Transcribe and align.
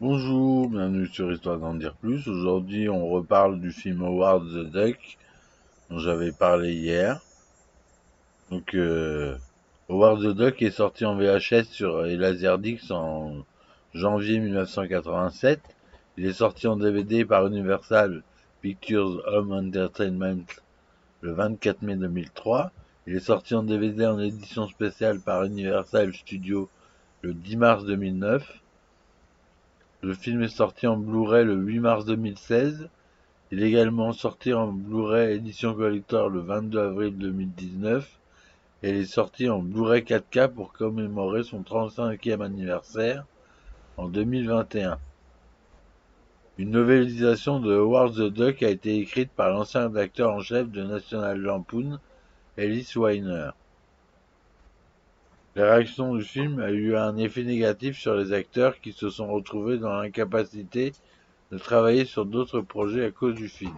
Bonjour, 0.00 0.68
bienvenue 0.68 1.06
sur 1.06 1.30
Histoire 1.30 1.56
d'en 1.56 1.74
dire 1.74 1.94
plus. 1.94 2.26
Aujourd'hui, 2.26 2.88
on 2.88 3.06
reparle 3.06 3.60
du 3.60 3.70
film 3.70 4.02
Howard 4.02 4.42
the 4.42 4.68
Duck 4.68 5.18
dont 5.88 6.00
j'avais 6.00 6.32
parlé 6.32 6.74
hier. 6.74 7.20
Donc, 8.50 8.74
euh, 8.74 9.36
Howard 9.88 10.20
the 10.20 10.36
Duck 10.36 10.60
est 10.62 10.72
sorti 10.72 11.04
en 11.04 11.14
VHS 11.14 11.66
sur 11.70 12.02
les 12.02 12.16
Laserdix 12.16 12.90
en 12.90 13.44
janvier 13.94 14.40
1987. 14.40 15.60
Il 16.16 16.26
est 16.26 16.32
sorti 16.32 16.66
en 16.66 16.76
DVD 16.76 17.24
par 17.24 17.46
Universal 17.46 18.24
Pictures 18.62 19.22
Home 19.28 19.52
Entertainment 19.52 20.44
le 21.20 21.34
24 21.34 21.82
mai 21.82 21.94
2003. 21.94 22.72
Il 23.06 23.14
est 23.14 23.20
sorti 23.20 23.54
en 23.54 23.62
DVD 23.62 24.06
en 24.06 24.18
édition 24.18 24.66
spéciale 24.66 25.20
par 25.20 25.44
Universal 25.44 26.12
Studios 26.12 26.68
le 27.22 27.32
10 27.32 27.56
mars 27.56 27.84
2009. 27.84 28.63
Le 30.04 30.12
film 30.12 30.42
est 30.42 30.48
sorti 30.48 30.86
en 30.86 30.98
Blu-ray 30.98 31.46
le 31.46 31.54
8 31.54 31.80
mars 31.80 32.04
2016. 32.04 32.90
Il 33.50 33.62
est 33.62 33.68
également 33.68 34.12
sorti 34.12 34.52
en 34.52 34.70
Blu-ray 34.70 35.34
édition 35.34 35.72
collector 35.72 36.28
le 36.28 36.40
22 36.40 36.78
avril 36.78 37.16
2019. 37.16 38.18
Et 38.82 38.90
il 38.90 38.96
est 38.96 39.06
sorti 39.06 39.48
en 39.48 39.60
Blu-ray 39.60 40.02
4K 40.02 40.48
pour 40.48 40.74
commémorer 40.74 41.42
son 41.42 41.62
35e 41.62 42.42
anniversaire 42.42 43.24
en 43.96 44.08
2021. 44.08 44.98
Une 46.58 46.72
novélisation 46.72 47.58
de 47.58 47.74
Howard 47.74 48.12
the 48.12 48.30
Duck 48.30 48.62
a 48.62 48.68
été 48.68 48.98
écrite 48.98 49.30
par 49.30 49.48
l'ancien 49.48 49.96
acteur 49.96 50.34
en 50.34 50.40
chef 50.40 50.70
de 50.70 50.82
National 50.82 51.38
Lampoon, 51.40 51.98
Ellis 52.58 52.92
Weiner. 52.94 53.52
La 55.56 55.72
réaction 55.72 56.16
du 56.16 56.24
film 56.24 56.58
a 56.58 56.72
eu 56.72 56.96
un 56.96 57.16
effet 57.16 57.44
négatif 57.44 57.96
sur 57.96 58.16
les 58.16 58.32
acteurs 58.32 58.80
qui 58.80 58.90
se 58.90 59.08
sont 59.08 59.32
retrouvés 59.32 59.78
dans 59.78 59.94
l'incapacité 59.94 60.92
de 61.52 61.58
travailler 61.58 62.04
sur 62.04 62.26
d'autres 62.26 62.60
projets 62.60 63.04
à 63.04 63.12
cause 63.12 63.36
du 63.36 63.48
film. 63.48 63.76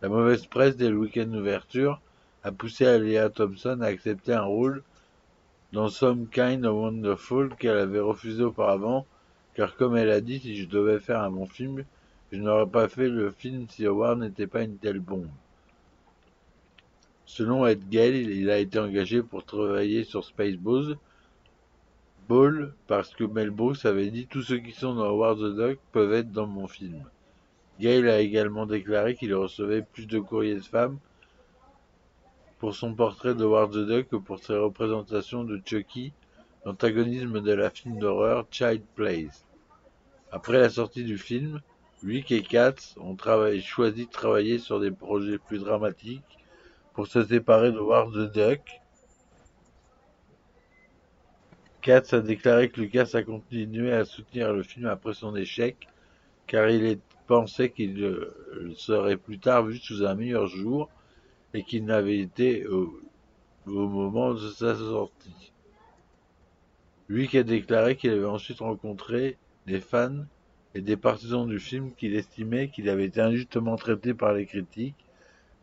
La 0.00 0.08
mauvaise 0.08 0.46
presse 0.46 0.78
dès 0.78 0.88
le 0.88 0.96
week-end 0.96 1.26
d'ouverture 1.26 2.00
a 2.42 2.52
poussé 2.52 2.86
Alia 2.86 3.28
Thompson 3.28 3.80
à 3.82 3.88
accepter 3.88 4.32
un 4.32 4.44
rôle 4.44 4.82
dans 5.74 5.90
Some 5.90 6.26
Kind 6.26 6.64
of 6.64 6.74
Wonderful 6.74 7.54
qu'elle 7.56 7.76
avait 7.76 8.00
refusé 8.00 8.42
auparavant, 8.42 9.04
car 9.52 9.76
comme 9.76 9.94
elle 9.94 10.10
a 10.10 10.22
dit, 10.22 10.38
si 10.38 10.56
je 10.56 10.66
devais 10.66 11.00
faire 11.00 11.20
un 11.20 11.30
bon 11.30 11.44
film, 11.44 11.84
je 12.32 12.38
n'aurais 12.38 12.66
pas 12.66 12.88
fait 12.88 13.10
le 13.10 13.30
film 13.30 13.66
si 13.68 13.84
Howard 13.84 14.20
n'était 14.20 14.46
pas 14.46 14.62
une 14.62 14.78
telle 14.78 15.00
bombe. 15.00 15.28
Selon 17.28 17.66
Ed 17.66 17.90
Gale, 17.90 18.16
il 18.16 18.48
a 18.48 18.58
été 18.58 18.78
engagé 18.78 19.22
pour 19.22 19.44
travailler 19.44 20.02
sur 20.02 20.24
Spaceballs, 20.24 20.96
Ball 22.26 22.72
parce 22.86 23.14
que 23.14 23.22
Mel 23.22 23.50
Brooks 23.50 23.84
avait 23.84 24.10
dit 24.10 24.26
tous 24.26 24.40
ceux 24.40 24.56
qui 24.56 24.72
sont 24.72 24.94
dans 24.94 25.04
Howard 25.04 25.38
the 25.38 25.54
Duck 25.54 25.78
peuvent 25.92 26.14
être 26.14 26.32
dans 26.32 26.46
mon 26.46 26.66
film. 26.66 27.04
Gale 27.78 28.08
a 28.08 28.20
également 28.20 28.64
déclaré 28.64 29.14
qu'il 29.14 29.34
recevait 29.34 29.82
plus 29.82 30.06
de 30.06 30.18
courriers 30.18 30.54
de 30.54 30.60
femmes 30.60 30.98
pour 32.58 32.74
son 32.74 32.94
portrait 32.94 33.34
de 33.34 33.44
Howard 33.44 33.72
the 33.72 33.86
Duck 33.86 34.08
que 34.08 34.16
pour 34.16 34.38
ses 34.38 34.56
représentations 34.56 35.44
de 35.44 35.60
Chucky, 35.62 36.14
l'antagonisme 36.64 37.42
de 37.42 37.52
la 37.52 37.68
film 37.68 37.98
d'horreur 37.98 38.46
Child 38.50 38.82
Plays. 38.94 39.28
Après 40.32 40.58
la 40.58 40.70
sortie 40.70 41.04
du 41.04 41.18
film, 41.18 41.60
Rick 42.02 42.32
et 42.32 42.42
Katz 42.42 42.94
ont 42.98 43.18
choisi 43.60 44.06
de 44.06 44.10
travailler 44.10 44.58
sur 44.58 44.80
des 44.80 44.90
projets 44.90 45.36
plus 45.36 45.58
dramatiques 45.58 46.37
pour 46.98 47.06
se 47.06 47.22
séparer 47.22 47.70
de 47.70 47.78
War 47.78 48.10
the 48.10 48.28
Duck. 48.32 48.60
Katz 51.80 52.12
a 52.12 52.18
déclaré 52.18 52.70
que 52.70 52.80
Lucas 52.80 53.10
a 53.14 53.22
continué 53.22 53.92
à 53.92 54.04
soutenir 54.04 54.52
le 54.52 54.64
film 54.64 54.86
après 54.86 55.14
son 55.14 55.36
échec, 55.36 55.86
car 56.48 56.68
il 56.68 56.98
pensait 57.28 57.70
qu'il 57.70 58.26
serait 58.74 59.16
plus 59.16 59.38
tard 59.38 59.66
vu 59.66 59.76
sous 59.76 60.04
un 60.04 60.16
meilleur 60.16 60.48
jour 60.48 60.90
et 61.54 61.62
qu'il 61.62 61.84
n'avait 61.84 62.18
été 62.18 62.66
au, 62.66 63.00
moment 63.64 64.34
de 64.34 64.48
sa 64.48 64.74
sortie. 64.74 65.52
Lui 67.08 67.28
a 67.38 67.44
déclaré 67.44 67.94
qu'il 67.94 68.10
avait 68.10 68.24
ensuite 68.24 68.58
rencontré 68.58 69.36
des 69.68 69.78
fans 69.78 70.24
et 70.74 70.80
des 70.80 70.96
partisans 70.96 71.46
du 71.46 71.60
film 71.60 71.92
qu'il 71.94 72.16
estimait 72.16 72.70
qu'il 72.70 72.88
avait 72.88 73.06
été 73.06 73.20
injustement 73.20 73.76
traité 73.76 74.14
par 74.14 74.32
les 74.32 74.46
critiques 74.46 75.07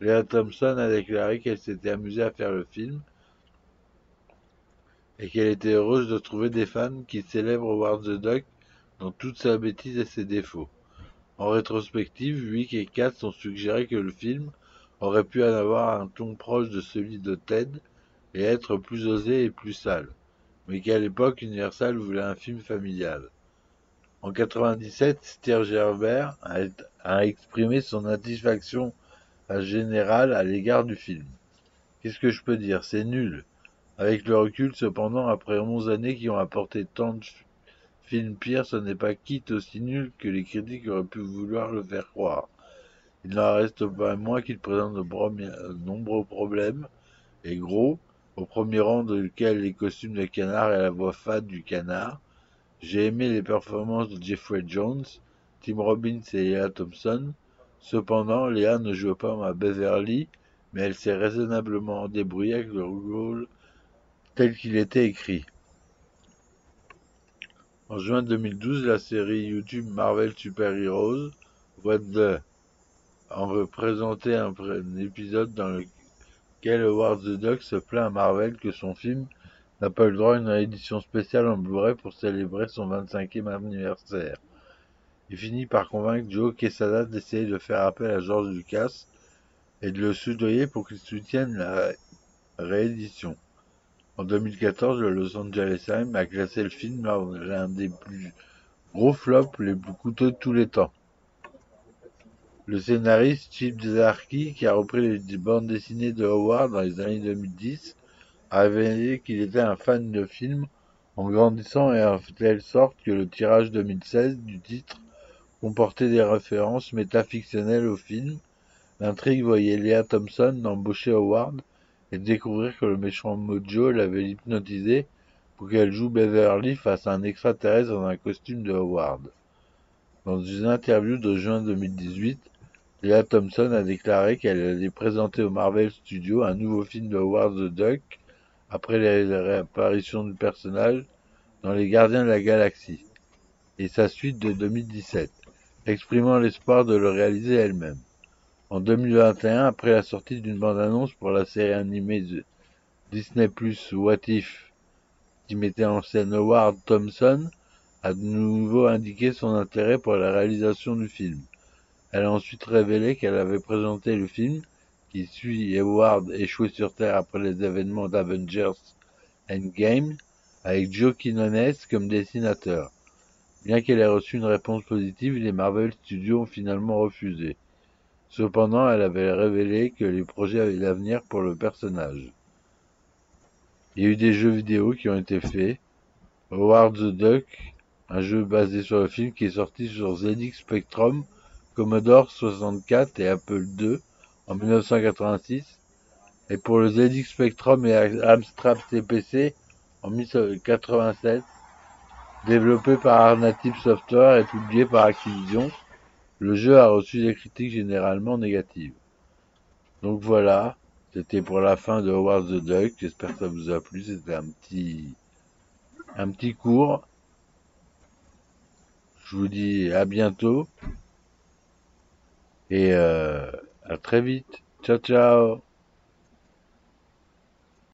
Lea 0.00 0.24
Thompson 0.24 0.76
a 0.76 0.90
déclaré 0.90 1.40
qu'elle 1.40 1.58
s'était 1.58 1.90
amusée 1.90 2.22
à 2.22 2.30
faire 2.30 2.52
le 2.52 2.64
film 2.70 3.00
et 5.18 5.30
qu'elle 5.30 5.48
était 5.48 5.72
heureuse 5.72 6.08
de 6.08 6.18
trouver 6.18 6.50
des 6.50 6.66
fans 6.66 7.02
qui 7.08 7.22
célèbrent 7.22 7.70
Howard 7.70 8.04
the 8.04 8.20
Duck 8.20 8.44
dans 8.98 9.10
toute 9.10 9.38
sa 9.38 9.56
bêtise 9.56 9.98
et 9.98 10.04
ses 10.04 10.26
défauts. 10.26 10.68
En 11.38 11.48
rétrospective, 11.48 12.50
Wick 12.50 12.74
et 12.74 12.84
Katz 12.84 13.22
ont 13.24 13.32
suggéré 13.32 13.86
que 13.86 13.96
le 13.96 14.10
film 14.10 14.50
aurait 15.00 15.24
pu 15.24 15.42
en 15.42 15.52
avoir 15.52 16.00
un 16.00 16.08
ton 16.08 16.34
proche 16.34 16.68
de 16.70 16.80
celui 16.80 17.18
de 17.18 17.34
Ted 17.34 17.80
et 18.34 18.42
être 18.42 18.76
plus 18.76 19.06
osé 19.06 19.44
et 19.44 19.50
plus 19.50 19.72
sale, 19.72 20.08
mais 20.68 20.80
qu'à 20.80 20.98
l'époque 20.98 21.40
Universal 21.40 21.96
voulait 21.96 22.20
un 22.22 22.34
film 22.34 22.60
familial. 22.60 23.30
En 24.20 24.32
97, 24.32 25.18
Steve 25.22 25.64
Gerbert 25.64 26.36
a 27.04 27.26
exprimé 27.26 27.80
son 27.80 28.04
satisfaction 29.48 29.78
général 29.78 30.32
à 30.32 30.42
l'égard 30.42 30.84
du 30.84 30.96
film. 30.96 31.24
Qu'est-ce 32.00 32.18
que 32.18 32.30
je 32.30 32.42
peux 32.42 32.56
dire? 32.56 32.84
C'est 32.84 33.04
nul. 33.04 33.44
Avec 33.98 34.26
le 34.26 34.36
recul, 34.36 34.74
cependant, 34.74 35.28
après 35.28 35.58
onze 35.58 35.88
années 35.88 36.16
qui 36.16 36.28
ont 36.28 36.38
apporté 36.38 36.84
tant 36.84 37.14
de 37.14 37.24
films 38.02 38.34
pires, 38.34 38.66
ce 38.66 38.76
n'est 38.76 38.94
pas 38.94 39.14
quitte 39.14 39.52
aussi 39.52 39.80
nul 39.80 40.10
que 40.18 40.28
les 40.28 40.44
critiques 40.44 40.88
auraient 40.88 41.04
pu 41.04 41.20
vouloir 41.20 41.70
le 41.72 41.82
faire 41.82 42.08
croire. 42.08 42.48
Il 43.24 43.34
n'en 43.34 43.54
reste 43.54 43.86
pas 43.86 44.16
moins 44.16 44.42
qu'il 44.42 44.58
présente 44.58 44.94
de 44.94 45.84
nombreux 45.84 46.24
problèmes, 46.24 46.86
et 47.44 47.56
gros, 47.56 47.98
au 48.36 48.44
premier 48.44 48.80
rang 48.80 49.02
de 49.02 49.16
lequel 49.16 49.62
les 49.62 49.72
costumes 49.72 50.14
de 50.14 50.26
canard 50.26 50.72
et 50.72 50.78
la 50.78 50.90
voix 50.90 51.12
fade 51.12 51.46
du 51.46 51.62
canard. 51.62 52.20
J'ai 52.80 53.06
aimé 53.06 53.28
les 53.28 53.42
performances 53.42 54.10
de 54.10 54.22
Jeffrey 54.22 54.62
Jones, 54.66 55.04
Tim 55.62 55.76
Robbins 55.76 56.20
et 56.34 56.50
Leah 56.50 56.68
Thompson, 56.68 57.32
Cependant, 57.80 58.46
Léa 58.46 58.78
ne 58.78 58.92
joue 58.92 59.14
pas 59.14 59.46
à 59.46 59.52
Beverly, 59.52 60.28
mais 60.72 60.82
elle 60.82 60.94
s'est 60.94 61.14
raisonnablement 61.14 62.08
débrouillée 62.08 62.54
avec 62.54 62.68
le 62.68 62.84
rôle 62.84 63.46
tel 64.34 64.56
qu'il 64.56 64.76
était 64.76 65.06
écrit. 65.06 65.44
En 67.88 67.98
juin 67.98 68.22
2012, 68.22 68.84
la 68.84 68.98
série 68.98 69.44
YouTube 69.44 69.86
Marvel 69.88 70.32
Super 70.36 70.74
Heroes 70.74 71.30
What 71.84 72.00
en 73.30 73.66
présenté 73.66 74.34
un, 74.34 74.54
un 74.58 74.96
épisode 74.96 75.54
dans 75.54 75.68
lequel 75.68 76.82
Howard 76.82 77.22
the 77.22 77.38
Duck 77.38 77.62
se 77.62 77.76
plaint 77.76 78.06
à 78.06 78.10
Marvel 78.10 78.56
que 78.56 78.72
son 78.72 78.94
film 78.94 79.26
n'a 79.80 79.90
pas 79.90 80.06
eu 80.06 80.10
le 80.10 80.16
droit 80.16 80.36
à 80.36 80.38
une 80.38 80.48
édition 80.48 81.00
spéciale 81.00 81.46
en 81.48 81.56
Blu-ray 81.56 81.94
pour 81.94 82.12
célébrer 82.12 82.68
son 82.68 82.88
25e 82.88 83.54
anniversaire. 83.54 84.38
Il 85.28 85.36
finit 85.36 85.66
par 85.66 85.88
convaincre 85.88 86.30
Joe 86.30 86.54
Quesada 86.54 87.04
d'essayer 87.04 87.46
de 87.46 87.58
faire 87.58 87.80
appel 87.80 88.12
à 88.12 88.20
George 88.20 88.48
Lucas 88.48 89.06
et 89.82 89.90
de 89.90 90.00
le 90.00 90.14
soudoyer 90.14 90.68
pour 90.68 90.86
qu'il 90.86 90.98
soutienne 90.98 91.56
la 91.56 91.90
réédition. 92.58 93.36
En 94.18 94.24
2014, 94.24 95.00
le 95.00 95.10
Los 95.10 95.36
Angeles 95.36 95.82
Times 95.84 96.14
a 96.14 96.26
classé 96.26 96.62
le 96.62 96.68
film 96.68 97.04
l'un 97.04 97.68
des 97.68 97.88
plus 97.88 98.32
gros 98.94 99.12
flops 99.12 99.58
les 99.58 99.74
plus 99.74 99.92
coûteux 99.94 100.30
de 100.30 100.36
tous 100.36 100.52
les 100.52 100.68
temps. 100.68 100.92
Le 102.66 102.80
scénariste 102.80 103.52
Chip 103.52 103.82
Zdarsky, 103.82 104.54
qui 104.54 104.66
a 104.66 104.74
repris 104.74 105.18
les 105.18 105.36
bandes 105.36 105.66
dessinées 105.66 106.12
de 106.12 106.24
Howard 106.24 106.72
dans 106.72 106.80
les 106.80 107.00
années 107.00 107.18
2010, 107.18 107.96
a 108.50 108.60
révélé 108.62 109.20
qu'il 109.20 109.40
était 109.40 109.60
un 109.60 109.76
fan 109.76 110.12
de 110.12 110.24
film 110.24 110.66
en 111.16 111.30
grandissant 111.30 111.92
et 111.92 112.04
en 112.04 112.20
telle 112.36 112.62
sorte 112.62 112.96
que 113.04 113.10
le 113.10 113.28
tirage 113.28 113.72
2016 113.72 114.38
du 114.38 114.60
titre 114.60 115.00
comportait 115.60 116.08
des 116.08 116.22
références 116.22 116.92
métafictionnelles 116.92 117.86
au 117.86 117.96
film. 117.96 118.38
L'intrigue 119.00 119.42
voyait 119.42 119.76
Leah 119.76 120.04
Thompson 120.04 120.62
embaucher 120.64 121.12
Howard 121.12 121.60
et 122.12 122.18
découvrir 122.18 122.76
que 122.78 122.86
le 122.86 122.96
méchant 122.96 123.36
Mojo 123.36 123.90
l'avait 123.90 124.30
hypnotisé 124.30 125.06
pour 125.56 125.68
qu'elle 125.70 125.92
joue 125.92 126.10
Beverly 126.10 126.76
face 126.76 127.06
à 127.06 127.12
un 127.12 127.22
extraterrestre 127.22 127.90
dans 127.90 128.04
un 128.04 128.16
costume 128.16 128.62
de 128.62 128.72
Howard. 128.72 129.30
Dans 130.24 130.42
une 130.42 130.66
interview 130.66 131.16
de 131.16 131.36
juin 131.36 131.60
2018, 131.62 132.38
Leah 133.02 133.22
Thompson 133.22 133.72
a 133.72 133.82
déclaré 133.82 134.36
qu'elle 134.36 134.60
allait 134.60 134.90
présenter 134.90 135.42
au 135.42 135.50
Marvel 135.50 135.90
Studios 135.90 136.42
un 136.42 136.54
nouveau 136.54 136.84
film 136.84 137.08
de 137.08 137.16
Howard 137.16 137.54
the 137.54 137.74
Duck 137.74 138.00
après 138.70 138.98
la 138.98 139.42
réapparition 139.42 140.24
du 140.24 140.34
personnage 140.34 141.04
dans 141.62 141.72
Les 141.72 141.88
Gardiens 141.88 142.24
de 142.24 142.30
la 142.30 142.40
Galaxie 142.40 143.04
et 143.78 143.88
sa 143.88 144.08
suite 144.08 144.38
de 144.38 144.52
2017 144.52 145.45
exprimant 145.86 146.40
l'espoir 146.40 146.84
de 146.84 146.96
le 146.96 147.10
réaliser 147.10 147.54
elle-même. 147.54 147.98
En 148.70 148.80
2021, 148.80 149.66
après 149.66 149.92
la 149.92 150.02
sortie 150.02 150.40
d'une 150.40 150.58
bande-annonce 150.58 151.12
pour 151.14 151.30
la 151.30 151.44
série 151.44 151.72
animée 151.72 152.24
Disney 153.12 153.46
Plus 153.46 153.92
What 153.92 154.26
If, 154.26 154.72
qui 155.46 155.54
mettait 155.54 155.84
en 155.84 156.02
scène 156.02 156.34
Howard 156.34 156.76
Thompson, 156.84 157.48
a 158.02 158.12
de 158.12 158.18
nouveau 158.18 158.88
indiqué 158.88 159.32
son 159.32 159.54
intérêt 159.54 159.98
pour 159.98 160.16
la 160.16 160.32
réalisation 160.32 160.96
du 160.96 161.08
film. 161.08 161.40
Elle 162.10 162.24
a 162.24 162.32
ensuite 162.32 162.64
révélé 162.64 163.14
qu'elle 163.14 163.36
avait 163.36 163.60
présenté 163.60 164.16
le 164.16 164.26
film, 164.26 164.62
qui 165.10 165.26
suit 165.26 165.76
Edward 165.76 166.32
échoué 166.32 166.68
sur 166.68 166.92
Terre 166.92 167.14
après 167.14 167.38
les 167.38 167.62
événements 167.62 168.08
d'Avengers 168.08 168.72
Endgame, 169.48 170.16
avec 170.64 170.92
Joe 170.92 171.14
Quinones 171.16 171.74
comme 171.88 172.08
dessinateur. 172.08 172.90
Bien 173.66 173.80
qu'elle 173.80 173.98
ait 173.98 174.06
reçu 174.06 174.36
une 174.36 174.44
réponse 174.44 174.84
positive, 174.84 175.38
les 175.38 175.50
Marvel 175.50 175.92
Studios 175.92 176.42
ont 176.42 176.46
finalement 176.46 176.98
refusé. 176.98 177.56
Cependant, 178.28 178.88
elle 178.88 179.02
avait 179.02 179.32
révélé 179.32 179.90
que 179.90 180.04
les 180.04 180.22
projets 180.22 180.60
avaient 180.60 180.76
l'avenir 180.76 181.20
pour 181.22 181.40
le 181.40 181.56
personnage. 181.56 182.32
Il 183.96 184.04
y 184.04 184.06
a 184.06 184.10
eu 184.10 184.14
des 184.14 184.32
jeux 184.32 184.50
vidéo 184.50 184.92
qui 184.92 185.08
ont 185.08 185.18
été 185.18 185.40
faits. 185.40 185.80
Howard 186.52 186.94
the 186.94 187.10
Duck, 187.10 187.74
un 188.08 188.20
jeu 188.20 188.44
basé 188.44 188.84
sur 188.84 189.00
le 189.00 189.08
film 189.08 189.32
qui 189.32 189.46
est 189.46 189.58
sorti 189.58 189.88
sur 189.88 190.14
ZX 190.14 190.52
Spectrum, 190.58 191.24
Commodore 191.74 192.30
64 192.30 193.18
et 193.18 193.26
Apple 193.26 193.66
II 193.80 193.98
en 194.46 194.54
1986, 194.54 195.80
et 196.50 196.56
pour 196.56 196.78
le 196.78 196.88
ZX 196.88 197.28
Spectrum 197.28 197.84
et 197.84 197.96
Amstrad 198.22 198.78
CPC 198.90 199.56
en 200.04 200.10
1987, 200.10 201.42
développé 202.46 202.96
par 202.96 203.20
Arnative 203.20 203.76
Software 203.82 204.38
et 204.38 204.44
publié 204.44 204.86
par 204.86 205.04
Activision. 205.04 205.70
Le 206.38 206.54
jeu 206.54 206.78
a 206.78 206.88
reçu 206.88 207.22
des 207.22 207.34
critiques 207.34 207.72
généralement 207.72 208.38
négatives. 208.38 208.94
Donc 210.02 210.20
voilà, 210.20 210.76
c'était 211.12 211.42
pour 211.42 211.60
la 211.60 211.76
fin 211.76 212.02
de 212.02 212.10
Howard 212.10 212.48
the 212.48 212.64
Duck. 212.64 212.92
J'espère 212.98 213.32
que 213.32 213.40
ça 213.40 213.48
vous 213.48 213.70
a 213.70 213.80
plu. 213.80 214.02
C'était 214.02 214.34
un 214.34 214.44
petit, 214.44 215.14
un 216.16 216.30
petit 216.30 216.54
cours. 216.54 217.06
Je 219.24 219.36
vous 219.36 219.48
dis 219.48 219.92
à 219.92 220.04
bientôt 220.04 220.68
et 222.70 222.92
euh, 222.92 223.50
à 223.84 223.96
très 223.96 224.20
vite. 224.20 224.62
Ciao 224.82 224.98
ciao 224.98 225.65